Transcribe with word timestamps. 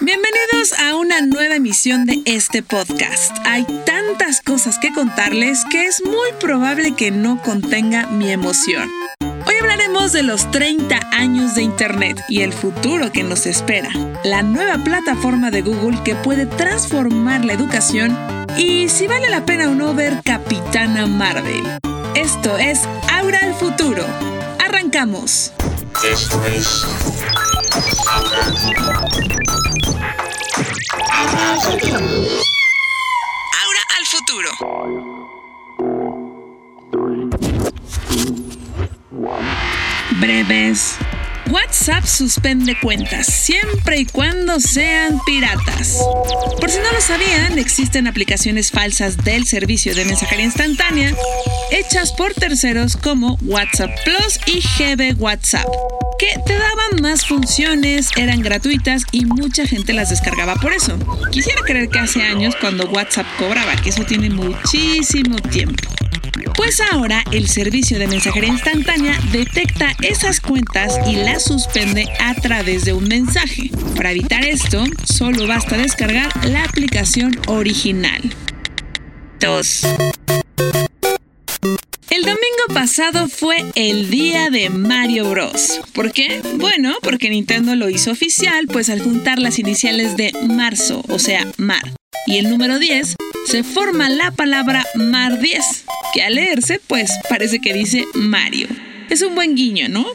Bienvenidos 0.00 0.72
a 0.76 0.96
una 0.96 1.20
nueva 1.20 1.54
emisión 1.54 2.04
de 2.04 2.20
este 2.24 2.64
podcast. 2.64 3.36
Hay 3.44 3.64
tantas 3.86 4.40
cosas 4.40 4.76
que 4.80 4.92
contarles 4.92 5.64
que 5.70 5.84
es 5.84 6.02
muy 6.04 6.32
probable 6.40 6.96
que 6.96 7.12
no 7.12 7.40
contenga 7.42 8.08
mi 8.08 8.28
emoción. 8.30 8.90
Hoy 9.20 9.54
hablaremos 9.60 10.12
de 10.12 10.24
los 10.24 10.50
30 10.50 10.98
años 11.12 11.54
de 11.54 11.62
Internet 11.62 12.20
y 12.28 12.40
el 12.40 12.52
futuro 12.52 13.12
que 13.12 13.22
nos 13.22 13.46
espera, 13.46 13.90
la 14.24 14.42
nueva 14.42 14.82
plataforma 14.82 15.52
de 15.52 15.62
Google 15.62 16.02
que 16.02 16.16
puede 16.16 16.46
transformar 16.46 17.44
la 17.44 17.52
educación 17.52 18.18
y 18.56 18.88
si 18.88 19.06
vale 19.06 19.28
la 19.28 19.46
pena 19.46 19.70
o 19.70 19.74
no 19.76 19.94
ver 19.94 20.22
Capitana 20.24 21.06
Marvel. 21.06 21.62
Esto 22.16 22.58
es 22.58 22.80
Aura 23.12 23.38
al 23.42 23.54
Futuro. 23.54 24.04
Arrancamos. 24.58 25.52
Esto 26.02 26.44
es 26.46 26.84
Aura 30.58 30.72
al 33.96 34.06
Futuro. 34.06 34.50
Breves. 40.18 40.96
WhatsApp 41.50 42.04
suspende 42.04 42.76
cuentas 42.80 43.26
siempre 43.26 44.00
y 44.00 44.06
cuando 44.06 44.58
sean 44.58 45.20
piratas. 45.24 45.96
Por 46.60 46.70
si 46.70 46.78
no 46.78 46.90
lo 46.92 47.00
sabían, 47.00 47.56
existen 47.58 48.08
aplicaciones 48.08 48.72
falsas 48.72 49.16
del 49.18 49.46
servicio 49.46 49.94
de 49.94 50.04
mensajería 50.06 50.46
instantánea 50.46 51.14
hechas 51.70 52.12
por 52.12 52.34
terceros 52.34 52.96
como 52.96 53.38
WhatsApp 53.42 53.90
Plus 54.04 54.40
y 54.46 54.60
GB 54.60 55.14
WhatsApp, 55.20 55.68
que 56.18 56.34
te 56.44 56.52
daban 56.54 57.00
más 57.00 57.26
funciones, 57.26 58.10
eran 58.16 58.42
gratuitas 58.42 59.04
y 59.12 59.24
mucha 59.24 59.66
gente 59.66 59.92
las 59.92 60.10
descargaba 60.10 60.56
por 60.56 60.72
eso. 60.72 60.98
Quisiera 61.30 61.62
creer 61.62 61.88
que 61.88 62.00
hace 62.00 62.22
años 62.22 62.54
cuando 62.60 62.86
WhatsApp 62.86 63.26
cobraba, 63.38 63.76
que 63.76 63.90
eso 63.90 64.04
tiene 64.04 64.28
muchísimo 64.28 65.36
tiempo. 65.36 65.88
Pues 66.56 66.80
ahora 66.92 67.22
el 67.30 67.48
servicio 67.48 67.98
de 67.98 68.08
mensajería 68.08 68.50
instantánea 68.50 69.18
detecta 69.30 69.94
esas 70.02 70.40
cuentas 70.40 70.98
y 71.06 71.16
las 71.16 71.44
suspende 71.44 72.08
a 72.20 72.34
través 72.34 72.84
de 72.84 72.92
un 72.92 73.06
mensaje. 73.06 73.70
Para 73.96 74.10
evitar 74.10 74.44
esto, 74.44 74.84
solo 75.04 75.46
basta 75.46 75.76
descargar 75.76 76.32
la 76.46 76.64
aplicación 76.64 77.38
original. 77.46 78.22
2. 79.40 80.17
Pasado 82.88 83.28
fue 83.28 83.66
el 83.74 84.08
día 84.08 84.48
de 84.48 84.70
Mario 84.70 85.28
Bros. 85.28 85.78
¿Por 85.92 86.10
qué? 86.10 86.40
Bueno, 86.54 86.96
porque 87.02 87.28
Nintendo 87.28 87.76
lo 87.76 87.90
hizo 87.90 88.10
oficial, 88.10 88.66
pues 88.66 88.88
al 88.88 89.02
juntar 89.02 89.38
las 89.38 89.58
iniciales 89.58 90.16
de 90.16 90.32
marzo, 90.48 91.04
o 91.10 91.18
sea, 91.18 91.46
mar, 91.58 91.82
y 92.26 92.38
el 92.38 92.48
número 92.48 92.78
10, 92.78 93.16
se 93.44 93.62
forma 93.62 94.08
la 94.08 94.30
palabra 94.30 94.86
Mar 94.94 95.38
10, 95.38 95.84
que 96.14 96.22
al 96.22 96.36
leerse, 96.36 96.80
pues 96.86 97.10
parece 97.28 97.58
que 97.58 97.74
dice 97.74 98.06
Mario. 98.14 98.68
Es 99.10 99.20
un 99.20 99.34
buen 99.34 99.54
guiño, 99.54 99.90
¿no? 99.90 100.06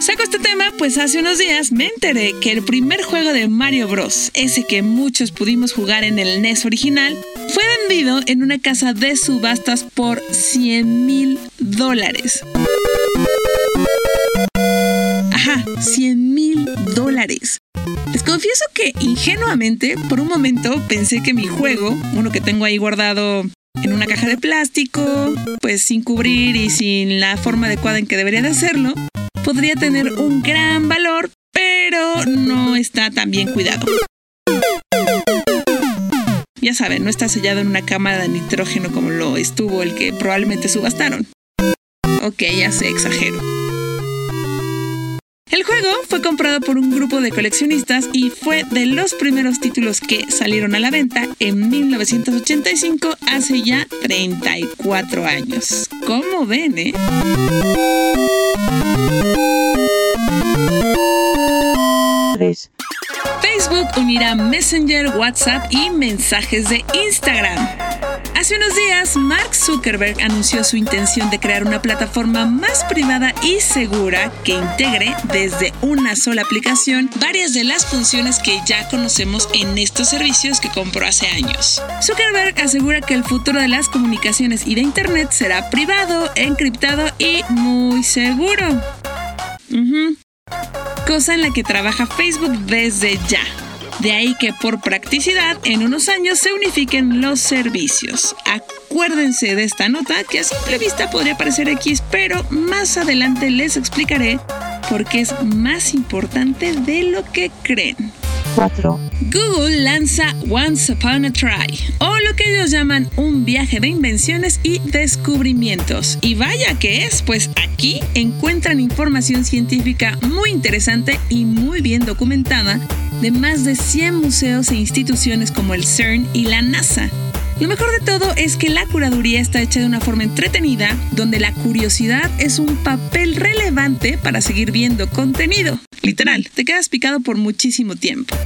Saco 0.00 0.22
este 0.22 0.38
tema, 0.38 0.72
pues 0.76 0.98
hace 0.98 1.20
unos 1.20 1.38
días 1.38 1.72
me 1.72 1.86
enteré 1.86 2.34
que 2.40 2.52
el 2.52 2.62
primer 2.62 3.02
juego 3.02 3.32
de 3.32 3.48
Mario 3.48 3.88
Bros, 3.88 4.30
ese 4.34 4.64
que 4.64 4.82
muchos 4.82 5.30
pudimos 5.30 5.72
jugar 5.72 6.04
en 6.04 6.18
el 6.18 6.42
NES 6.42 6.66
original, 6.66 7.16
fue 7.48 7.59
en 7.90 8.44
una 8.44 8.60
casa 8.60 8.92
de 8.92 9.16
subastas 9.16 9.82
por 9.82 10.22
100 10.30 11.06
mil 11.06 11.40
dólares. 11.58 12.40
Ajá, 15.32 15.64
100 15.80 16.32
mil 16.32 16.68
dólares. 16.94 17.58
Les 18.12 18.22
confieso 18.22 18.64
que 18.74 18.92
ingenuamente, 19.00 19.96
por 20.08 20.20
un 20.20 20.28
momento 20.28 20.80
pensé 20.86 21.20
que 21.20 21.34
mi 21.34 21.48
juego, 21.48 21.98
uno 22.14 22.30
que 22.30 22.40
tengo 22.40 22.64
ahí 22.64 22.76
guardado 22.78 23.42
en 23.82 23.92
una 23.92 24.06
caja 24.06 24.28
de 24.28 24.38
plástico, 24.38 25.34
pues 25.60 25.82
sin 25.82 26.04
cubrir 26.04 26.54
y 26.54 26.70
sin 26.70 27.18
la 27.18 27.36
forma 27.36 27.66
adecuada 27.66 27.98
en 27.98 28.06
que 28.06 28.16
debería 28.16 28.40
de 28.40 28.50
hacerlo, 28.50 28.94
podría 29.44 29.74
tener 29.74 30.12
un 30.12 30.42
gran 30.42 30.88
valor, 30.88 31.32
pero 31.52 32.24
no 32.24 32.76
está 32.76 33.10
tan 33.10 33.32
bien 33.32 33.52
cuidado. 33.52 33.84
Ya 36.60 36.74
saben, 36.74 37.04
no 37.04 37.10
está 37.10 37.28
sellado 37.28 37.60
en 37.60 37.68
una 37.68 37.82
cámara 37.82 38.18
de 38.18 38.28
nitrógeno 38.28 38.90
como 38.90 39.10
lo 39.10 39.36
estuvo 39.36 39.82
el 39.82 39.94
que 39.94 40.12
probablemente 40.12 40.68
subastaron. 40.68 41.26
Ok, 42.22 42.42
ya 42.58 42.70
sé, 42.70 42.88
exagero. 42.88 43.40
El 45.50 45.64
juego 45.64 45.88
fue 46.08 46.22
comprado 46.22 46.60
por 46.60 46.78
un 46.78 46.90
grupo 46.90 47.20
de 47.20 47.30
coleccionistas 47.30 48.08
y 48.12 48.30
fue 48.30 48.64
de 48.70 48.86
los 48.86 49.14
primeros 49.14 49.58
títulos 49.58 50.00
que 50.00 50.30
salieron 50.30 50.74
a 50.74 50.78
la 50.78 50.90
venta 50.90 51.26
en 51.38 51.68
1985, 51.68 53.16
hace 53.26 53.62
ya 53.62 53.86
34 54.02 55.26
años. 55.26 55.88
¿Cómo 56.06 56.46
ven, 56.46 56.78
eh? 56.78 56.92
Facebook 63.60 63.88
unirá 63.98 64.34
Messenger, 64.34 65.18
WhatsApp 65.18 65.66
y 65.70 65.90
mensajes 65.90 66.70
de 66.70 66.82
Instagram. 66.94 67.58
Hace 68.34 68.56
unos 68.56 68.74
días, 68.74 69.16
Mark 69.16 69.54
Zuckerberg 69.54 70.18
anunció 70.22 70.64
su 70.64 70.78
intención 70.78 71.28
de 71.28 71.38
crear 71.38 71.66
una 71.66 71.82
plataforma 71.82 72.46
más 72.46 72.84
privada 72.84 73.34
y 73.42 73.60
segura 73.60 74.32
que 74.44 74.52
integre 74.52 75.14
desde 75.30 75.74
una 75.82 76.16
sola 76.16 76.40
aplicación 76.40 77.10
varias 77.20 77.52
de 77.52 77.64
las 77.64 77.84
funciones 77.84 78.38
que 78.38 78.58
ya 78.64 78.88
conocemos 78.88 79.46
en 79.52 79.76
estos 79.76 80.08
servicios 80.08 80.58
que 80.58 80.70
compró 80.70 81.06
hace 81.06 81.26
años. 81.26 81.82
Zuckerberg 82.02 82.58
asegura 82.62 83.02
que 83.02 83.12
el 83.12 83.24
futuro 83.24 83.60
de 83.60 83.68
las 83.68 83.90
comunicaciones 83.90 84.66
y 84.66 84.74
de 84.74 84.80
Internet 84.80 85.32
será 85.32 85.68
privado, 85.68 86.30
encriptado 86.34 87.04
y 87.18 87.42
muy 87.50 88.04
seguro. 88.04 88.80
Cosa 91.06 91.34
en 91.34 91.42
la 91.42 91.50
que 91.50 91.62
trabaja 91.62 92.06
Facebook 92.06 92.52
desde 92.66 93.18
ya. 93.28 93.42
De 94.00 94.12
ahí 94.12 94.34
que 94.40 94.52
por 94.54 94.80
practicidad 94.80 95.58
en 95.64 95.82
unos 95.82 96.08
años 96.08 96.38
se 96.38 96.52
unifiquen 96.52 97.20
los 97.20 97.40
servicios. 97.40 98.34
Acuérdense 98.46 99.54
de 99.54 99.64
esta 99.64 99.88
nota 99.88 100.24
que 100.24 100.40
a 100.40 100.44
simple 100.44 100.78
vista 100.78 101.10
podría 101.10 101.36
parecer 101.36 101.68
X, 101.68 102.02
pero 102.10 102.42
más 102.50 102.96
adelante 102.96 103.50
les 103.50 103.76
explicaré 103.76 104.38
por 104.88 105.04
qué 105.04 105.20
es 105.20 105.34
más 105.42 105.92
importante 105.94 106.72
de 106.72 107.02
lo 107.02 107.24
que 107.30 107.50
creen. 107.62 108.12
4. 108.54 108.98
Google 109.32 109.80
lanza 109.84 110.34
Once 110.48 110.92
Upon 110.92 111.24
a 111.24 111.32
Try, 111.32 111.78
o 111.98 112.18
lo 112.26 112.34
que 112.36 112.54
ellos 112.54 112.70
llaman 112.70 113.08
un 113.16 113.44
viaje 113.44 113.80
de 113.80 113.88
invenciones 113.88 114.60
y 114.62 114.78
descubrimientos. 114.80 116.18
Y 116.20 116.34
vaya 116.34 116.78
que 116.78 117.04
es, 117.04 117.22
pues 117.22 117.50
aquí 117.62 118.00
encuentran 118.14 118.80
información 118.80 119.44
científica 119.44 120.18
muy 120.22 120.50
interesante 120.50 121.18
y 121.28 121.44
muy 121.44 121.80
bien 121.80 122.04
documentada 122.04 122.80
de 123.20 123.30
más 123.30 123.64
de 123.64 123.76
100 123.76 124.14
museos 124.14 124.70
e 124.70 124.76
instituciones 124.76 125.50
como 125.50 125.74
el 125.74 125.84
CERN 125.84 126.26
y 126.32 126.44
la 126.44 126.62
NASA. 126.62 127.10
Lo 127.60 127.68
mejor 127.68 127.90
de 127.92 128.00
todo 128.00 128.32
es 128.36 128.56
que 128.56 128.70
la 128.70 128.86
curaduría 128.86 129.38
está 129.38 129.60
hecha 129.60 129.80
de 129.80 129.86
una 129.86 130.00
forma 130.00 130.22
entretenida, 130.22 130.96
donde 131.12 131.38
la 131.38 131.52
curiosidad 131.52 132.30
es 132.38 132.58
un 132.58 132.74
papel 132.76 133.36
relevante 133.36 134.16
para 134.16 134.40
seguir 134.40 134.72
viendo 134.72 135.10
contenido. 135.10 135.78
Literal, 136.02 136.48
te 136.54 136.64
quedas 136.64 136.88
picado 136.88 137.20
por 137.20 137.36
muchísimo 137.36 137.94
tiempo. 137.94 138.36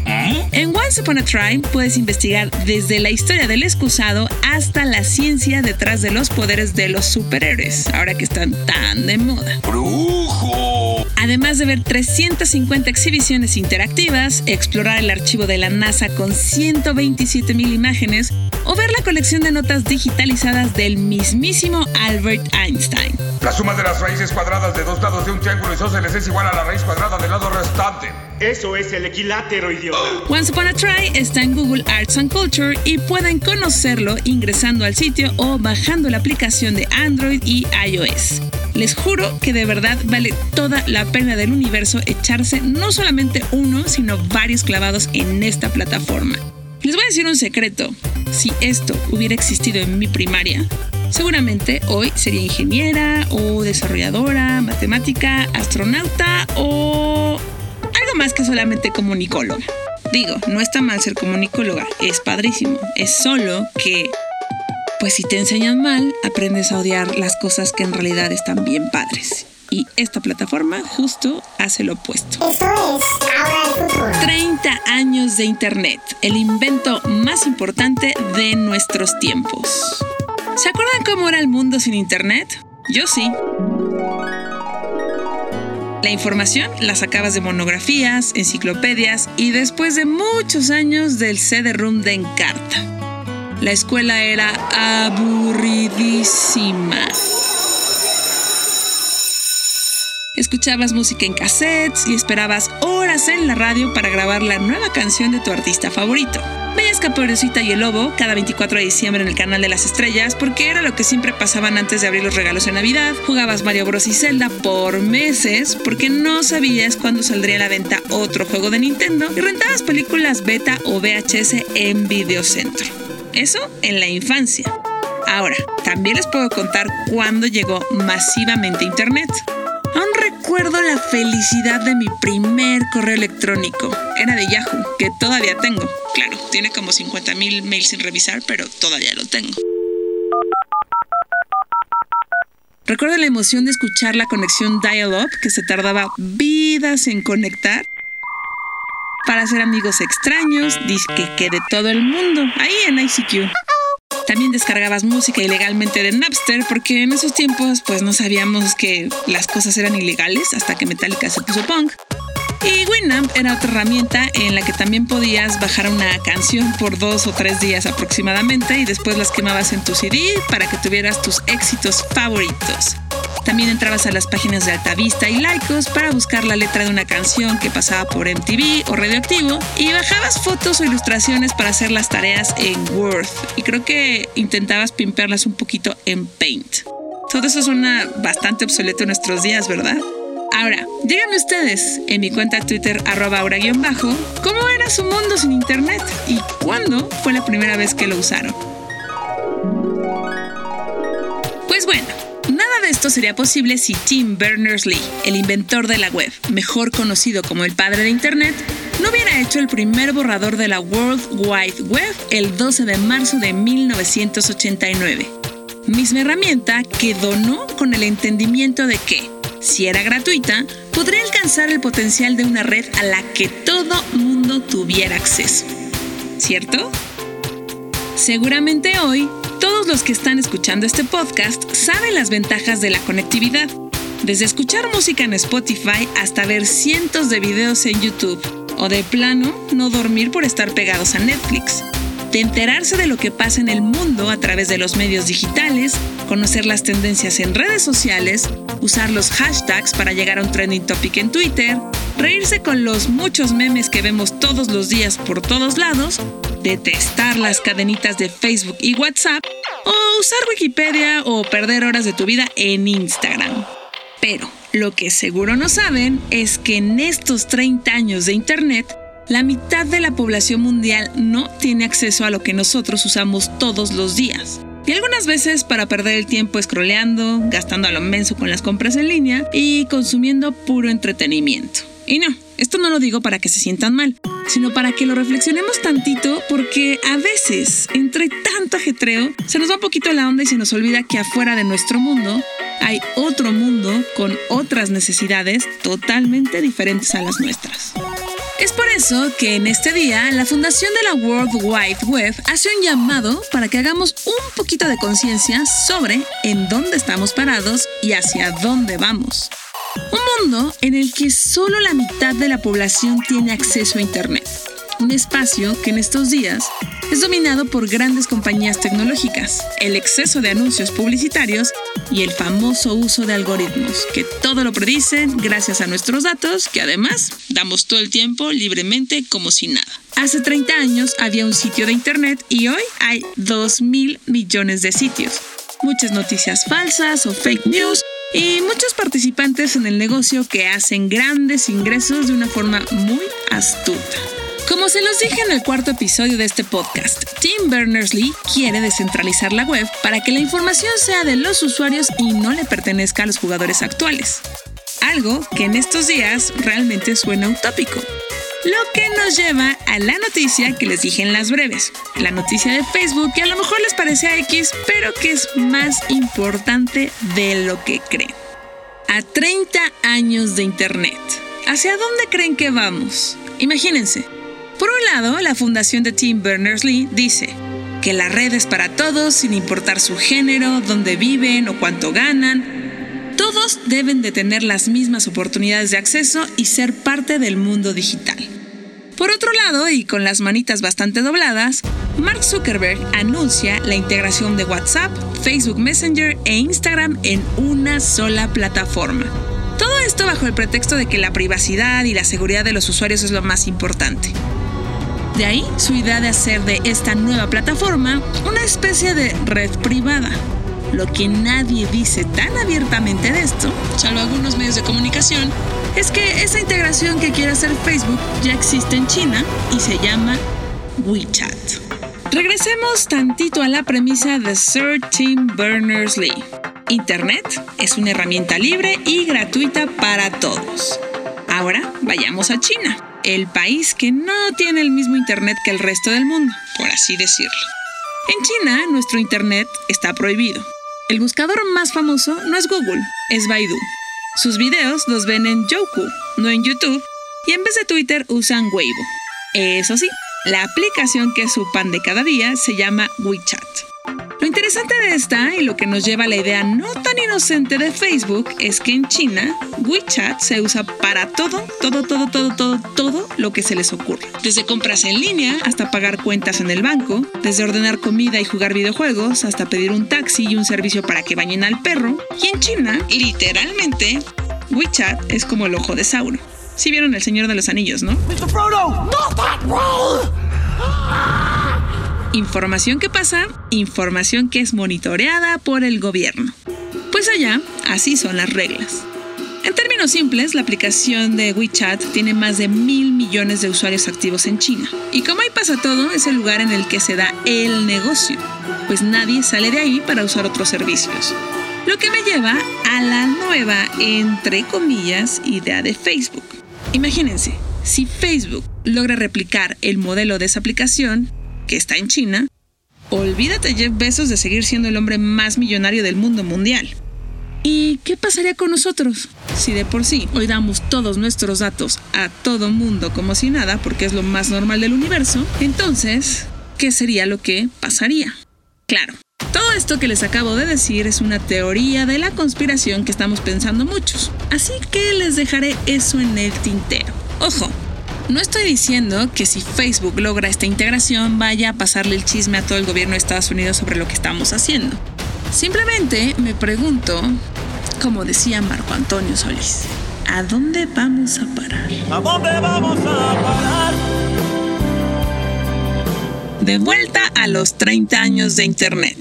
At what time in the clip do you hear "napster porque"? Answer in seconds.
156.10-157.04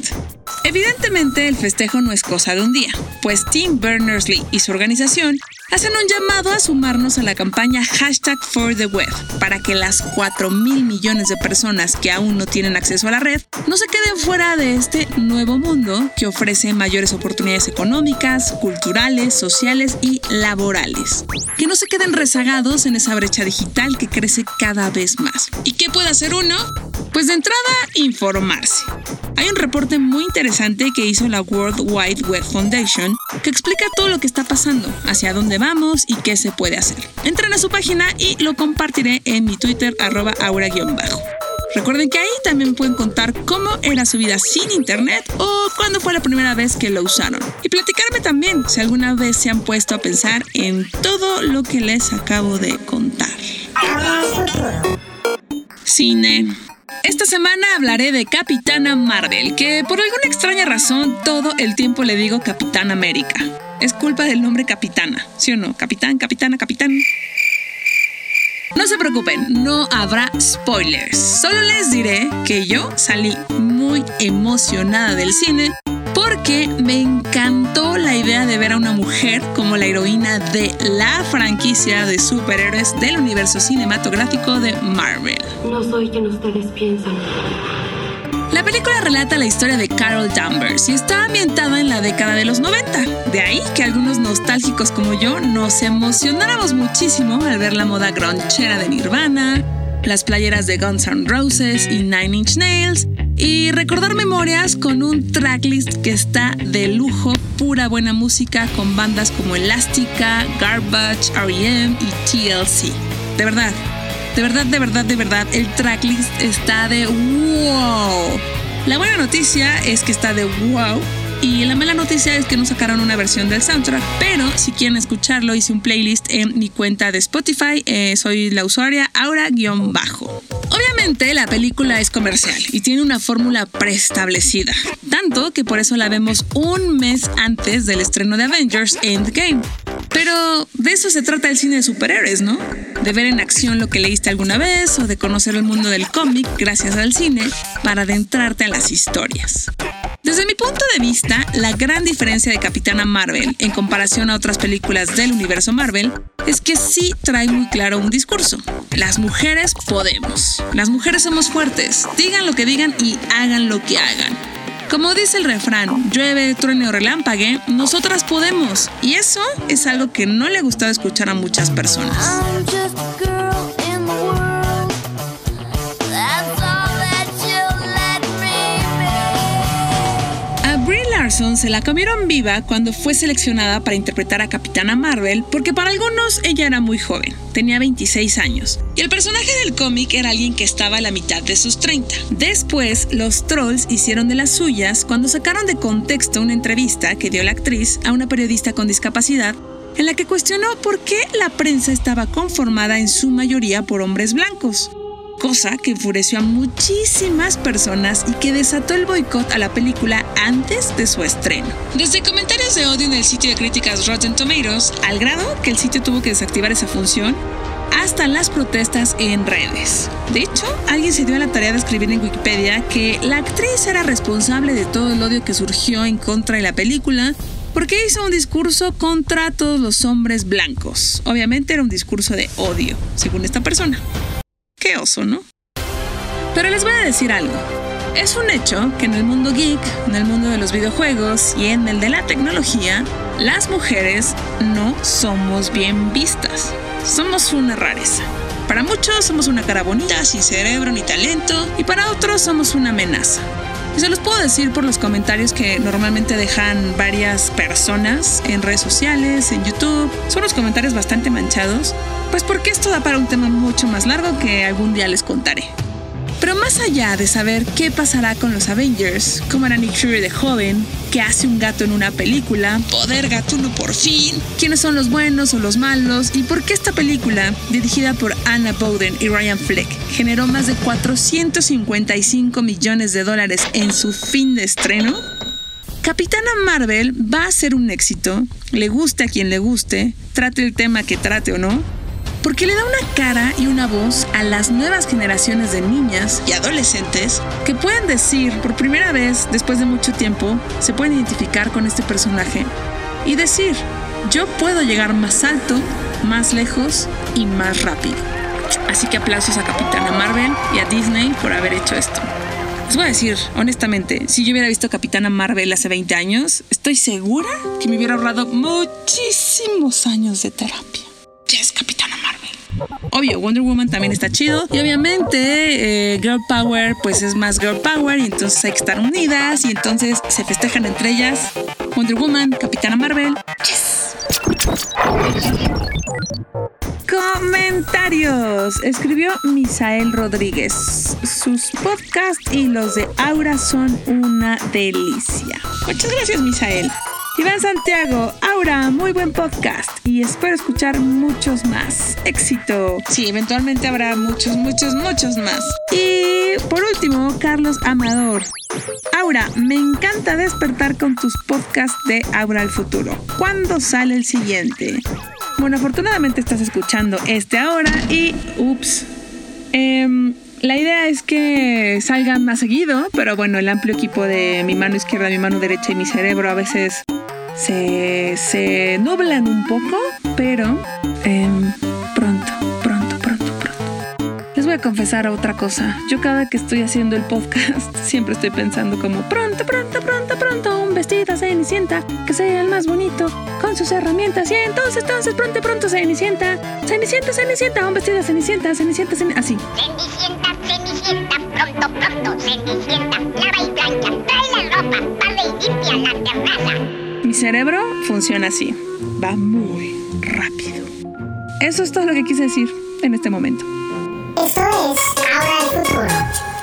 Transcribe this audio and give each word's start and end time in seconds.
Evidentemente 0.65 1.47
el 1.47 1.55
festejo 1.55 2.01
no 2.01 2.11
es 2.11 2.21
cosa 2.21 2.55
de 2.55 2.61
un 2.61 2.71
día, 2.71 2.91
pues 3.21 3.43
Tim 3.51 3.79
Berners-Lee 3.79 4.43
y 4.51 4.59
su 4.59 4.71
organización 4.71 5.37
hacen 5.71 5.91
un 5.91 6.07
llamado 6.07 6.51
a 6.51 6.59
sumarnos 6.59 7.17
a 7.17 7.23
la 7.23 7.35
campaña 7.35 7.83
hashtag 7.83 8.37
for 8.39 8.75
the 8.75 8.85
web 8.85 9.09
para 9.39 9.59
que 9.59 9.75
las 9.75 10.01
4 10.15 10.51
mil 10.51 10.83
millones 10.83 11.27
de 11.27 11.37
personas 11.37 11.95
que 11.95 12.11
aún 12.11 12.37
no 12.37 12.45
tienen 12.45 12.75
acceso 12.75 13.07
a 13.07 13.11
la 13.11 13.19
red 13.19 13.41
no 13.67 13.75
se 13.75 13.87
queden 13.87 14.17
fuera 14.17 14.55
de 14.55 14.75
este 14.75 15.07
nuevo 15.17 15.57
mundo 15.57 16.09
que 16.15 16.27
ofrece 16.27 16.73
mayores 16.73 17.11
oportunidades 17.11 17.67
económicas, 17.67 18.53
culturales, 18.53 19.33
sociales 19.33 19.97
y 20.01 20.21
laborales. 20.29 21.25
Que 21.57 21.67
no 21.67 21.75
se 21.75 21.87
queden 21.87 22.13
rezagados 22.13 22.85
en 22.85 22.95
esa 22.95 23.15
brecha 23.15 23.43
digital 23.43 23.97
que 23.97 24.07
crece 24.07 24.45
cada 24.59 24.89
vez 24.89 25.19
más. 25.19 25.49
¿Y 25.63 25.73
qué 25.73 25.89
puede 25.89 26.09
hacer 26.09 26.33
uno? 26.33 26.55
Pues 27.13 27.27
de 27.27 27.33
entrada, 27.33 27.59
informarse. 27.93 28.83
Hay 29.37 29.47
un 29.47 29.55
reporte 29.55 29.99
muy 29.99 30.23
interesante 30.23 30.89
que 30.95 31.05
hizo 31.05 31.27
la 31.27 31.41
World 31.41 31.81
Wide 31.81 32.23
Web 32.27 32.43
Foundation 32.43 33.15
que 33.43 33.51
explica 33.51 33.85
todo 33.95 34.09
lo 34.09 34.19
que 34.19 34.25
está 34.25 34.43
pasando, 34.43 34.91
hacia 35.05 35.31
dónde 35.31 35.59
vamos 35.59 36.05
y 36.07 36.15
qué 36.15 36.35
se 36.35 36.51
puede 36.51 36.75
hacer. 36.75 36.97
Entren 37.23 37.53
a 37.53 37.59
su 37.59 37.69
página 37.69 38.07
y 38.17 38.41
lo 38.43 38.55
compartiré 38.55 39.21
en 39.25 39.45
mi 39.45 39.57
Twitter 39.57 39.95
arroba 39.99 40.33
aura-bajo. 40.41 41.21
Recuerden 41.75 42.09
que 42.09 42.17
ahí 42.17 42.29
también 42.43 42.73
pueden 42.73 42.95
contar 42.95 43.33
cómo 43.45 43.69
era 43.83 44.05
su 44.05 44.17
vida 44.17 44.39
sin 44.39 44.71
internet 44.71 45.23
o 45.37 45.67
cuándo 45.75 45.99
fue 45.99 46.13
la 46.13 46.19
primera 46.19 46.55
vez 46.55 46.75
que 46.75 46.89
lo 46.89 47.03
usaron. 47.03 47.39
Y 47.61 47.69
platicarme 47.69 48.21
también 48.21 48.67
si 48.67 48.79
alguna 48.79 49.13
vez 49.13 49.37
se 49.37 49.51
han 49.51 49.61
puesto 49.61 49.93
a 49.93 49.99
pensar 49.99 50.43
en 50.53 50.89
todo 51.01 51.43
lo 51.43 51.61
que 51.61 51.79
les 51.79 52.11
acabo 52.11 52.57
de 52.57 52.77
contar. 52.79 53.29
Cine. 55.83 56.72
Esta 57.01 57.25
semana 57.25 57.65
hablaré 57.75 58.11
de 58.11 58.25
Capitana 58.25 58.95
Marvel, 58.95 59.55
que 59.55 59.83
por 59.87 59.99
alguna 59.99 60.23
extraña 60.25 60.65
razón 60.65 61.17
todo 61.25 61.53
el 61.57 61.75
tiempo 61.75 62.03
le 62.03 62.15
digo 62.15 62.39
Capitán 62.39 62.91
América. 62.91 63.43
Es 63.81 63.93
culpa 63.93 64.23
del 64.23 64.41
nombre 64.41 64.65
Capitana, 64.65 65.25
¿sí 65.37 65.51
o 65.51 65.57
no? 65.57 65.75
Capitán, 65.75 66.17
Capitana, 66.17 66.57
Capitán. 66.57 66.91
No 68.75 68.87
se 68.87 68.97
preocupen, 68.97 69.63
no 69.63 69.87
habrá 69.91 70.31
spoilers. 70.39 71.17
Solo 71.17 71.61
les 71.61 71.91
diré 71.91 72.29
que 72.45 72.65
yo 72.65 72.91
salí 72.95 73.35
muy 73.49 74.03
emocionada 74.19 75.15
del 75.15 75.33
cine 75.33 75.71
porque 76.25 76.67
me 76.67 77.01
encantó 77.01 77.97
la 77.97 78.15
idea 78.15 78.45
de 78.45 78.57
ver 78.57 78.73
a 78.73 78.77
una 78.77 78.93
mujer 78.93 79.41
como 79.55 79.77
la 79.77 79.85
heroína 79.85 80.39
de 80.39 80.73
la 80.89 81.23
franquicia 81.25 82.05
de 82.05 82.17
superhéroes 82.19 82.97
del 82.99 83.17
universo 83.17 83.59
cinematográfico 83.59 84.59
de 84.59 84.73
Marvel. 84.81 85.37
No 85.69 85.83
soy 85.83 86.09
quien 86.09 86.27
ustedes 86.27 86.67
piensan. 86.67 87.13
La 88.51 88.63
película 88.63 89.01
relata 89.01 89.37
la 89.37 89.45
historia 89.45 89.77
de 89.77 89.89
Carol 89.89 90.29
Danvers 90.33 90.87
y 90.87 90.93
está 90.93 91.25
ambientada 91.25 91.79
en 91.79 91.89
la 91.89 92.01
década 92.01 92.35
de 92.35 92.45
los 92.45 92.59
90. 92.59 93.29
De 93.31 93.41
ahí 93.41 93.61
que 93.75 93.83
algunos 93.83 94.19
nostálgicos 94.19 94.91
como 94.91 95.19
yo 95.19 95.39
nos 95.39 95.81
emocionáramos 95.81 96.73
muchísimo 96.73 97.43
al 97.43 97.57
ver 97.57 97.73
la 97.73 97.85
moda 97.85 98.11
gronchera 98.11 98.77
de 98.77 98.89
Nirvana, 98.89 99.63
las 100.03 100.23
playeras 100.23 100.67
de 100.67 100.77
Guns 100.77 101.07
N' 101.07 101.25
Roses 101.27 101.87
y 101.91 102.03
Nine 102.03 102.37
Inch 102.37 102.55
Nails, 102.57 103.07
y 103.37 103.71
recordar 103.71 104.15
memorias 104.15 104.75
con 104.75 105.03
un 105.03 105.31
tracklist 105.31 106.01
que 106.01 106.11
está 106.11 106.55
de 106.57 106.87
lujo, 106.87 107.33
pura 107.57 107.87
buena 107.87 108.13
música 108.13 108.67
con 108.75 108.95
bandas 108.95 109.31
como 109.31 109.55
Elástica, 109.55 110.45
Garbage, 110.59 111.33
REM 111.33 111.95
y 111.99 112.05
TLC. 112.25 112.93
De 113.37 113.45
verdad, 113.45 113.71
de 114.35 114.41
verdad, 114.41 114.65
de 114.65 114.79
verdad, 114.79 115.05
de 115.05 115.15
verdad, 115.15 115.47
el 115.53 115.67
tracklist 115.75 116.29
está 116.41 116.87
de 116.87 117.07
wow. 117.07 118.39
La 118.85 118.97
buena 118.97 119.17
noticia 119.17 119.77
es 119.85 120.03
que 120.03 120.11
está 120.11 120.33
de 120.33 120.45
wow 120.45 120.99
y 121.43 121.65
la 121.65 121.75
mala 121.75 121.93
noticia 121.93 122.37
es 122.37 122.45
que 122.45 122.55
no 122.55 122.65
sacaron 122.65 123.01
una 123.01 123.17
versión 123.17 123.49
del 123.49 123.61
soundtrack, 123.61 124.01
pero 124.17 124.49
si 124.57 124.71
quieren 124.71 124.95
escucharlo, 124.95 125.53
hice 125.53 125.73
un 125.73 125.81
playlist 125.81 126.27
en 126.29 126.57
mi 126.57 126.69
cuenta 126.69 127.11
de 127.11 127.17
Spotify. 127.17 127.83
Eh, 127.85 128.15
soy 128.15 128.49
la 128.49 128.63
usuaria 128.63 129.11
Aura-Bajo. 129.13 130.41
Obviamente 130.69 131.33
la 131.33 131.45
película 131.45 131.99
es 131.99 132.11
comercial 132.11 132.55
y 132.71 132.79
tiene 132.79 133.01
una 133.01 133.19
fórmula 133.19 133.65
preestablecida, 133.65 134.73
tanto 135.09 135.51
que 135.51 135.65
por 135.65 135.79
eso 135.79 135.97
la 135.97 136.07
vemos 136.07 136.45
un 136.53 136.95
mes 136.97 137.29
antes 137.37 137.85
del 137.85 137.99
estreno 137.99 138.37
de 138.37 138.45
Avengers 138.45 138.97
Endgame. 139.01 139.61
Pero 140.09 140.69
de 140.73 140.91
eso 140.91 141.09
se 141.09 141.23
trata 141.23 141.49
el 141.49 141.57
cine 141.57 141.75
de 141.75 141.83
superhéroes, 141.83 142.41
¿no? 142.41 142.57
De 143.03 143.11
ver 143.11 143.25
en 143.25 143.41
acción 143.41 143.79
lo 143.79 143.87
que 143.87 143.99
leíste 143.99 144.29
alguna 144.29 144.57
vez 144.57 144.97
o 144.97 145.07
de 145.07 145.17
conocer 145.17 145.55
el 145.55 145.63
mundo 145.63 145.89
del 145.89 146.07
cómic 146.07 146.47
gracias 146.57 146.95
al 146.95 147.13
cine 147.13 147.49
para 147.83 148.03
adentrarte 148.03 148.63
a 148.63 148.69
las 148.69 148.91
historias. 148.91 149.69
Desde 150.23 150.45
mi 150.45 150.55
punto 150.55 150.79
de 150.93 151.05
vista, 151.05 151.45
la 151.53 151.73
gran 151.73 152.05
diferencia 152.05 152.49
de 152.49 152.57
Capitana 152.57 153.03
Marvel 153.03 153.57
en 153.59 153.71
comparación 153.71 154.29
a 154.29 154.35
otras 154.35 154.57
películas 154.57 155.17
del 155.17 155.33
universo 155.33 155.73
Marvel 155.73 156.13
es 156.47 156.61
que 156.61 156.77
sí 156.77 157.13
trae 157.23 157.49
muy 157.49 157.67
claro 157.67 157.97
un 157.97 158.09
discurso. 158.09 158.57
Las 158.91 159.19
mujeres 159.19 159.73
podemos. 159.85 160.63
Las 160.71 160.87
mujeres 160.87 161.23
somos 161.23 161.49
fuertes. 161.49 162.07
Digan 162.15 162.45
lo 162.45 162.53
que 162.53 162.65
digan 162.65 162.95
y 163.03 163.19
hagan 163.35 163.67
lo 163.67 163.83
que 163.83 163.97
hagan. 163.97 164.37
Como 164.89 165.13
dice 165.13 165.37
el 165.37 165.43
refrán, 165.43 166.09
llueve, 166.09 166.55
truene 166.55 166.87
o 166.87 166.91
relámpague, 166.93 167.59
nosotras 167.67 168.23
podemos. 168.23 168.89
Y 169.01 169.15
eso 169.15 169.41
es 169.67 169.87
algo 169.87 170.13
que 170.13 170.25
no 170.25 170.47
le 170.47 170.59
ha 170.59 170.61
gustado 170.61 170.89
escuchar 170.89 171.29
a 171.29 171.33
muchas 171.33 171.69
personas. 171.69 172.15
Larson 181.23 181.55
se 181.55 181.69
la 181.69 181.81
comieron 181.81 182.27
viva 182.27 182.63
cuando 182.63 182.91
fue 182.91 183.13
seleccionada 183.13 183.79
para 183.79 183.95
interpretar 183.95 184.41
a 184.41 184.49
Capitana 184.49 184.97
Marvel 184.97 185.45
porque 185.49 185.73
para 185.73 185.89
algunos 185.89 186.41
ella 186.43 186.67
era 186.67 186.81
muy 186.81 186.97
joven, 186.97 187.33
tenía 187.53 187.79
26 187.79 188.37
años, 188.39 188.81
y 188.97 188.99
el 188.99 189.07
personaje 189.07 189.49
del 189.63 189.73
cómic 189.73 190.13
era 190.15 190.31
alguien 190.31 190.53
que 190.53 190.65
estaba 190.65 190.97
a 190.97 191.01
la 191.01 191.11
mitad 191.11 191.41
de 191.41 191.55
sus 191.55 191.79
30. 191.79 192.13
Después, 192.31 193.07
los 193.11 193.47
trolls 193.47 193.87
hicieron 193.89 194.27
de 194.27 194.35
las 194.35 194.49
suyas 194.49 195.05
cuando 195.05 195.29
sacaron 195.29 195.65
de 195.65 195.77
contexto 195.77 196.41
una 196.41 196.51
entrevista 196.51 197.15
que 197.15 197.29
dio 197.29 197.41
la 197.41 197.51
actriz 197.51 198.01
a 198.03 198.11
una 198.11 198.27
periodista 198.27 198.73
con 198.73 198.89
discapacidad 198.89 199.55
en 199.95 200.05
la 200.05 200.15
que 200.15 200.25
cuestionó 200.25 200.75
por 200.81 200.99
qué 200.99 201.21
la 201.39 201.47
prensa 201.47 201.93
estaba 201.93 202.27
conformada 202.27 202.99
en 202.99 203.07
su 203.07 203.29
mayoría 203.29 203.83
por 203.83 204.01
hombres 204.01 204.33
blancos 204.33 204.91
cosa 205.43 205.75
que 205.75 205.91
enfureció 205.91 206.39
a 206.39 206.41
muchísimas 206.41 207.57
personas 207.57 208.23
y 208.29 208.31
que 208.35 208.53
desató 208.53 208.93
el 208.93 209.05
boicot 209.05 209.51
a 209.51 209.57
la 209.57 209.73
película 209.73 210.25
antes 210.41 210.95
de 210.95 211.05
su 211.05 211.21
estreno. 211.21 211.67
Desde 211.95 212.21
comentarios 212.21 212.75
de 212.75 212.85
odio 212.85 213.07
en 213.07 213.11
el 213.11 213.25
sitio 213.25 213.49
de 213.49 213.57
críticas 213.57 214.07
Rotten 214.07 214.37
Tomatoes, 214.37 214.93
al 215.05 215.19
grado 215.19 215.43
que 215.61 215.71
el 215.71 215.77
sitio 215.77 216.01
tuvo 216.01 216.21
que 216.21 216.29
desactivar 216.29 216.71
esa 216.71 216.87
función, 216.87 217.35
hasta 218.01 218.25
las 218.27 218.49
protestas 218.49 219.17
en 219.19 219.45
redes. 219.45 220.09
De 220.31 220.43
hecho, 220.43 220.65
alguien 220.87 221.11
se 221.11 221.25
dio 221.25 221.35
a 221.35 221.39
la 221.39 221.51
tarea 221.51 221.73
de 221.73 221.77
escribir 221.79 222.09
en 222.09 222.21
Wikipedia 222.21 222.87
que 222.87 223.19
la 223.21 223.39
actriz 223.39 223.85
era 223.85 224.01
responsable 224.01 224.73
de 224.73 224.85
todo 224.85 225.11
el 225.11 225.21
odio 225.21 225.43
que 225.43 225.53
surgió 225.53 226.05
en 226.05 226.15
contra 226.15 226.55
de 226.55 226.63
la 226.63 226.71
película 226.71 227.35
porque 227.73 227.97
hizo 228.07 228.23
un 228.23 228.31
discurso 228.31 228.93
contra 228.93 229.51
todos 229.51 229.81
los 229.81 230.05
hombres 230.05 230.47
blancos. 230.47 231.21
Obviamente 231.25 231.73
era 231.73 231.83
un 231.83 231.89
discurso 231.89 232.33
de 232.33 232.49
odio, 232.55 232.95
según 233.17 233.43
esta 233.43 233.59
persona. 233.59 233.99
Qué 234.83 234.97
oso, 234.97 235.23
¿no? 235.23 235.41
Pero 236.53 236.69
les 236.69 236.83
voy 236.83 236.91
a 236.91 237.05
decir 237.05 237.31
algo. 237.31 237.53
Es 238.17 238.35
un 238.35 238.49
hecho 238.49 238.91
que 238.97 239.05
en 239.05 239.13
el 239.13 239.23
mundo 239.23 239.53
geek, 239.53 239.79
en 240.07 240.15
el 240.15 240.25
mundo 240.25 240.49
de 240.49 240.57
los 240.57 240.73
videojuegos 240.73 241.55
y 241.57 241.67
en 241.67 241.87
el 241.87 242.01
de 242.01 242.09
la 242.09 242.25
tecnología, 242.25 243.05
las 243.39 243.69
mujeres 243.69 244.35
no 244.59 244.93
somos 245.01 245.71
bien 245.71 246.11
vistas. 246.11 246.73
Somos 247.05 247.53
una 247.53 247.77
rareza. 247.77 248.23
Para 248.67 248.83
muchos 248.83 249.23
somos 249.23 249.47
una 249.47 249.63
cara 249.63 249.83
bonita, 249.83 250.25
sin 250.25 250.43
cerebro 250.43 250.91
ni 250.91 251.01
talento, 251.01 251.65
y 251.77 251.85
para 251.85 252.11
otros 252.11 252.41
somos 252.41 252.75
una 252.75 252.89
amenaza. 252.89 253.39
Y 253.95 254.01
se 254.01 254.09
los 254.09 254.19
puedo 254.19 254.37
decir 254.39 254.71
por 254.71 254.83
los 254.83 254.97
comentarios 254.97 255.53
que 255.53 255.79
normalmente 255.79 256.35
dejan 256.35 256.93
varias 256.97 257.51
personas 257.51 258.43
en 258.47 258.61
redes 258.61 258.81
sociales, 258.81 259.53
en 259.53 259.63
YouTube. 259.63 260.11
Son 260.27 260.39
unos 260.39 260.53
comentarios 260.53 260.93
bastante 260.93 261.29
manchados, 261.29 261.95
pues 262.33 262.43
porque 262.43 262.71
esto 262.71 262.89
da 262.89 263.03
para 263.03 263.19
un 263.19 263.27
tema 263.27 263.47
mucho 263.47 263.85
más 263.85 264.07
largo 264.07 264.39
que 264.39 264.65
algún 264.65 264.95
día 264.95 265.07
les 265.07 265.21
contaré. 265.21 265.65
Pero 266.39 266.55
más 266.55 266.79
allá 266.79 267.15
de 267.15 267.27
saber 267.27 267.63
qué 267.63 267.91
pasará 267.91 268.33
con 268.33 268.55
los 268.55 268.69
Avengers, 268.69 269.43
cómo 269.51 269.67
era 269.67 269.77
Nick 269.77 269.93
Fury 269.93 270.19
de 270.19 270.31
joven, 270.31 270.83
qué 271.11 271.21
hace 271.21 271.45
un 271.45 271.59
gato 271.59 271.83
en 271.83 271.91
una 271.91 272.09
película, 272.09 272.81
poder 272.89 273.29
gatuno 273.29 273.69
por 273.75 273.93
fin, 273.93 274.33
quiénes 274.57 274.79
son 274.79 274.95
los 274.95 275.11
buenos 275.11 275.53
o 275.53 275.59
los 275.59 275.77
malos 275.77 276.31
y 276.33 276.41
por 276.41 276.63
qué 276.63 276.73
esta 276.73 276.91
película, 276.91 277.53
dirigida 277.69 278.15
por 278.15 278.35
Anna 278.45 278.71
Bowden 278.71 279.15
y 279.19 279.29
Ryan 279.29 279.59
Fleck, 279.59 279.87
generó 280.09 280.47
más 280.47 280.65
de 280.65 280.73
455 280.73 282.63
millones 282.63 283.13
de 283.13 283.25
dólares 283.25 283.61
en 283.73 283.93
su 283.93 284.11
fin 284.11 284.55
de 284.55 284.63
estreno, 284.63 285.15
Capitana 286.01 286.49
Marvel 286.65 287.13
va 287.13 287.45
a 287.45 287.51
ser 287.51 287.75
un 287.75 287.91
éxito, 287.91 288.43
le 288.71 288.87
guste 288.87 289.23
a 289.23 289.27
quien 289.27 289.51
le 289.51 289.59
guste, 289.59 290.15
trate 290.33 290.65
el 290.65 290.73
tema 290.73 291.03
que 291.03 291.15
trate 291.15 291.53
o 291.53 291.57
no, 291.59 291.81
porque 292.43 292.67
le 292.67 292.75
da 292.75 292.83
una 292.83 293.13
cara 293.15 293.53
y 293.57 293.67
una 293.67 293.87
voz 293.87 294.27
a 294.33 294.43
las 294.43 294.69
nuevas 294.69 295.07
generaciones 295.07 295.71
de 295.71 295.81
niñas 295.81 296.43
y 296.45 296.51
adolescentes 296.51 297.41
que 297.65 297.73
pueden 297.73 298.05
decir 298.05 298.51
por 298.59 298.75
primera 298.75 299.13
vez 299.13 299.47
después 299.51 299.79
de 299.79 299.85
mucho 299.85 300.11
tiempo, 300.11 300.59
se 300.79 300.93
pueden 300.93 301.13
identificar 301.13 301.71
con 301.71 301.87
este 301.87 302.03
personaje 302.03 302.65
y 303.25 303.35
decir, 303.35 303.75
yo 304.29 304.45
puedo 304.57 304.81
llegar 304.81 305.13
más 305.13 305.43
alto, 305.45 305.79
más 306.23 306.53
lejos 306.53 307.07
y 307.33 307.45
más 307.45 307.81
rápido. 307.81 308.15
Así 308.89 309.07
que 309.07 309.17
aplausos 309.17 309.57
a 309.57 309.63
Capitana 309.63 310.11
Marvel 310.11 310.51
y 310.75 310.79
a 310.79 310.85
Disney 310.85 311.33
por 311.41 311.53
haber 311.53 311.73
hecho 311.73 311.95
esto. 311.95 312.19
Les 312.87 312.97
voy 312.97 313.05
a 313.05 313.07
decir, 313.07 313.37
honestamente, 313.55 314.25
si 314.27 314.43
yo 314.43 314.51
hubiera 314.51 314.67
visto 314.67 314.89
Capitana 314.89 315.29
Marvel 315.29 315.71
hace 315.71 315.87
20 315.87 316.13
años, 316.13 316.63
estoy 316.69 316.95
segura 316.95 317.49
que 317.79 317.87
me 317.87 317.95
hubiera 317.97 318.15
ahorrado 318.15 318.45
muchísimos 318.45 320.05
años 320.05 320.43
de 320.43 320.51
terapia. 320.51 321.12
Obvio, 323.11 323.39
Wonder 323.39 323.61
Woman 323.63 323.89
también 323.89 324.11
está 324.11 324.29
chido. 324.29 324.67
Y 324.71 324.79
obviamente, 324.79 326.15
eh, 326.15 326.19
Girl 326.21 326.39
Power, 326.47 326.95
pues 327.01 327.21
es 327.21 327.35
más 327.35 327.59
Girl 327.59 327.79
Power. 327.79 328.19
Y 328.19 328.25
entonces 328.25 328.63
hay 328.65 328.71
que 328.71 328.77
estar 328.77 328.99
unidas. 328.99 329.65
Y 329.65 329.71
entonces 329.71 330.19
se 330.27 330.43
festejan 330.43 330.85
entre 330.85 331.11
ellas. 331.11 331.51
Wonder 331.95 332.15
Woman, 332.15 332.51
Capitana 332.51 332.95
Marvel. 332.95 333.35
Yes. 333.59 334.15
Comentarios. 337.09 338.83
Escribió 338.83 339.31
Misael 339.43 340.11
Rodríguez. 340.11 340.73
Sus 341.23 341.71
podcasts 341.71 342.51
y 342.51 342.67
los 342.67 342.95
de 342.95 343.07
Aura 343.17 343.57
son 343.57 343.99
una 344.07 344.57
delicia. 344.71 345.59
Muchas 345.85 346.11
gracias, 346.11 346.41
Misael. 346.41 346.91
Iván 347.35 347.59
Santiago, 347.59 348.31
Aura, 348.41 348.91
muy 348.91 349.11
buen 349.11 349.33
podcast 349.33 349.89
y 350.05 350.21
espero 350.21 350.53
escuchar 350.53 350.99
muchos 350.99 351.65
más. 351.65 352.15
Éxito. 352.25 352.97
Sí, 353.09 353.27
eventualmente 353.27 353.87
habrá 353.87 354.15
muchos, 354.15 354.55
muchos, 354.55 354.93
muchos 354.93 355.37
más. 355.37 355.59
Y 355.91 356.59
por 356.69 356.83
último, 356.83 357.35
Carlos 357.39 357.79
Amador. 357.85 358.43
Aura, 359.19 359.49
me 359.55 359.73
encanta 359.73 360.37
despertar 360.37 360.95
con 360.95 361.15
tus 361.15 361.33
podcasts 361.47 361.97
de 362.07 362.21
Aura 362.33 362.61
al 362.61 362.69
futuro. 362.69 363.17
¿Cuándo 363.39 363.79
sale 363.79 364.15
el 364.15 364.25
siguiente? 364.25 364.99
Bueno, 365.57 365.77
afortunadamente 365.77 366.39
estás 366.39 366.61
escuchando 366.61 367.17
este 367.25 367.57
ahora 367.57 367.91
y 368.11 368.35
ups. 368.57 369.05
Em, 369.71 370.35
la 370.63 370.77
idea 370.77 371.07
es 371.07 371.21
que 371.23 371.99
salgan 372.01 372.45
más 372.45 372.59
seguido, 372.59 373.07
pero 373.11 373.35
bueno, 373.35 373.59
el 373.59 373.67
amplio 373.67 373.93
equipo 373.93 374.23
de 374.23 374.63
mi 374.65 374.75
mano 374.75 374.95
izquierda, 374.95 375.29
mi 375.29 375.37
mano 375.37 375.59
derecha 375.59 375.91
y 375.91 375.95
mi 375.95 376.05
cerebro 376.05 376.49
a 376.49 376.53
veces 376.53 377.03
se, 377.53 378.35
se 378.37 378.97
nublan 378.99 379.45
un 379.47 379.67
poco, 379.67 379.97
pero 380.37 380.79
em, 381.25 381.73
pronto, 382.15 382.51
pronto, 382.81 383.19
pronto, 383.19 383.45
pronto. 383.59 384.45
Les 384.55 384.65
voy 384.65 384.75
a 384.75 384.79
confesar 384.79 385.27
otra 385.27 385.53
cosa. 385.53 385.97
Yo 386.09 386.21
cada 386.21 386.47
que 386.47 386.55
estoy 386.55 386.81
haciendo 386.81 387.17
el 387.17 387.23
podcast 387.23 387.93
siempre 388.03 388.33
estoy 388.33 388.49
pensando 388.49 388.97
como 388.97 389.21
pronto, 389.23 389.65
pronto, 389.65 389.99
pronto, 389.99 390.39
pronto, 390.39 390.79
un 390.81 390.93
vestido 390.93 391.35
Cenicienta 391.35 392.05
que 392.25 392.33
sea 392.33 392.61
el 392.61 392.69
más 392.69 392.85
bonito 392.85 393.27
con 393.59 393.75
sus 393.75 393.91
herramientas. 393.91 394.49
Y 394.51 394.55
entonces, 394.55 395.03
entonces, 395.03 395.33
pronto, 395.33 395.59
pronto, 395.61 395.89
Cenicienta. 395.89 396.57
Cenicienta, 396.85 397.33
Cenicienta, 397.33 397.87
un 397.87 397.93
vestido 397.93 398.23
Cenicienta, 398.23 398.73
Cenicienta, 398.75 399.15
Cenicienta. 399.15 399.39
Así. 399.39 399.57
Cenicienta, 399.75 400.42
pronto, 401.63 401.99
pronto, 401.99 402.39
Cenicienta. 402.39 403.19
Lava 403.19 403.63
y 403.63 403.71
plancha, 403.71 404.09
trae 404.27 404.69
la 404.69 404.75
ropa, 404.75 404.97
barre 405.19 405.43
y 405.47 405.67
limpia 405.67 406.13
la 406.13 406.23
terraza. 406.23 406.79
Mi 407.23 407.33
cerebro 407.33 407.81
funciona 408.07 408.47
así. 408.47 408.75
Va 409.23 409.35
muy 409.35 409.95
rápido. 410.21 410.85
Eso 411.61 411.83
es 411.83 411.91
todo 411.91 412.05
lo 412.05 412.13
que 412.13 412.23
quise 412.23 412.43
decir 412.43 412.69
en 413.01 413.13
este 413.13 413.29
momento. 413.29 413.65
Esto 414.45 414.61
es 414.93 414.99
Ahora 415.31 415.59
el 415.61 415.85
futuro. 415.85 416.53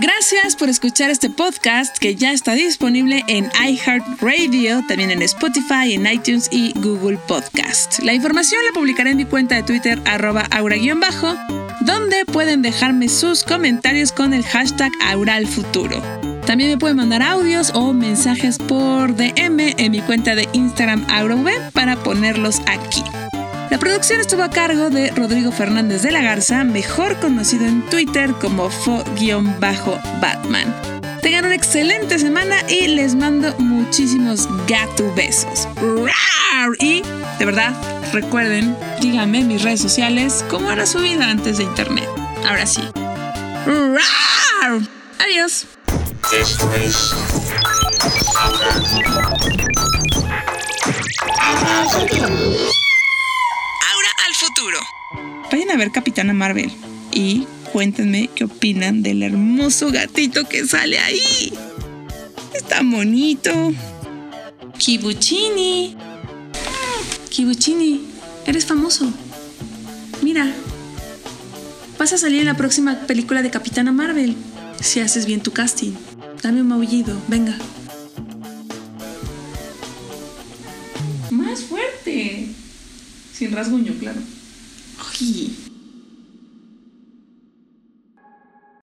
Gracias 0.00 0.56
por 0.56 0.68
escuchar 0.68 1.10
este 1.10 1.30
podcast 1.30 1.96
que 1.96 2.16
ya 2.16 2.32
está 2.32 2.54
disponible 2.54 3.24
en 3.28 3.50
iHeartRadio, 3.64 4.84
también 4.88 5.12
en 5.12 5.22
Spotify, 5.22 5.94
en 5.94 6.06
iTunes 6.06 6.48
y 6.50 6.72
Google 6.80 7.18
Podcast. 7.28 8.00
La 8.00 8.12
información 8.12 8.60
la 8.66 8.72
publicaré 8.72 9.10
en 9.10 9.18
mi 9.18 9.26
cuenta 9.26 9.54
de 9.54 9.62
Twitter 9.62 10.00
arroba 10.04 10.48
aura-bajo, 10.50 11.36
pueden 12.26 12.62
dejarme 12.62 13.08
sus 13.08 13.44
comentarios 13.44 14.12
con 14.12 14.34
el 14.34 14.44
hashtag 14.44 14.92
auralfuturo. 15.04 16.02
También 16.46 16.70
me 16.70 16.78
pueden 16.78 16.96
mandar 16.96 17.22
audios 17.22 17.70
o 17.74 17.92
mensajes 17.92 18.58
por 18.58 19.14
DM 19.14 19.74
en 19.78 19.90
mi 19.92 20.00
cuenta 20.00 20.34
de 20.34 20.48
Instagram 20.52 21.06
AuraV 21.08 21.70
para 21.72 21.96
ponerlos 21.96 22.60
aquí. 22.66 23.02
La 23.70 23.78
producción 23.78 24.20
estuvo 24.20 24.42
a 24.42 24.50
cargo 24.50 24.90
de 24.90 25.10
Rodrigo 25.12 25.50
Fernández 25.50 26.02
de 26.02 26.10
la 26.10 26.20
Garza, 26.20 26.62
mejor 26.62 27.18
conocido 27.20 27.64
en 27.64 27.80
Twitter 27.86 28.34
como 28.40 28.68
fo-batman. 28.68 30.12
Tengan 31.22 31.46
una 31.46 31.54
excelente 31.54 32.18
semana 32.18 32.56
y 32.68 32.88
les 32.88 33.14
mando 33.14 33.54
muchísimos 33.58 34.48
gato 34.66 35.10
besos. 35.14 35.68
¡Rar! 35.76 36.76
Y, 36.80 37.02
de 37.38 37.44
verdad, 37.44 37.72
recuerden, 38.12 38.76
díganme 39.00 39.40
en 39.40 39.48
mis 39.48 39.62
redes 39.62 39.80
sociales 39.80 40.44
cómo 40.48 40.70
era 40.70 40.86
su 40.86 40.98
vida 40.98 41.28
antes 41.28 41.58
de 41.58 41.64
internet. 41.64 42.08
Ahora 42.46 42.66
sí. 42.66 42.82
¡Rar! 43.66 44.80
Adiós. 45.18 45.66
Aura 53.90 54.10
al 54.26 54.34
futuro. 54.34 54.78
Vayan 55.50 55.70
a 55.70 55.76
ver 55.76 55.90
Capitana 55.90 56.32
Marvel 56.32 56.72
y 57.12 57.46
cuéntenme 57.72 58.28
qué 58.34 58.44
opinan 58.44 59.02
del 59.02 59.22
hermoso 59.22 59.90
gatito 59.90 60.48
que 60.48 60.66
sale 60.66 60.98
ahí. 60.98 61.52
Está 62.54 62.80
bonito. 62.82 63.72
Kibuchini. 64.78 65.96
Kibuchini, 67.32 68.02
eres 68.46 68.66
famoso. 68.66 69.10
Mira, 70.20 70.52
vas 71.98 72.12
a 72.12 72.18
salir 72.18 72.40
en 72.40 72.46
la 72.46 72.58
próxima 72.58 73.06
película 73.06 73.40
de 73.40 73.50
Capitana 73.50 73.90
Marvel. 73.90 74.36
Si 74.82 75.00
haces 75.00 75.24
bien 75.24 75.40
tu 75.40 75.50
casting. 75.50 75.92
Dame 76.42 76.60
un 76.60 76.68
maullido, 76.68 77.16
venga. 77.28 77.56
Más 81.30 81.62
fuerte. 81.62 82.50
Sin 83.32 83.52
rasguño, 83.52 83.94
claro. 83.98 84.20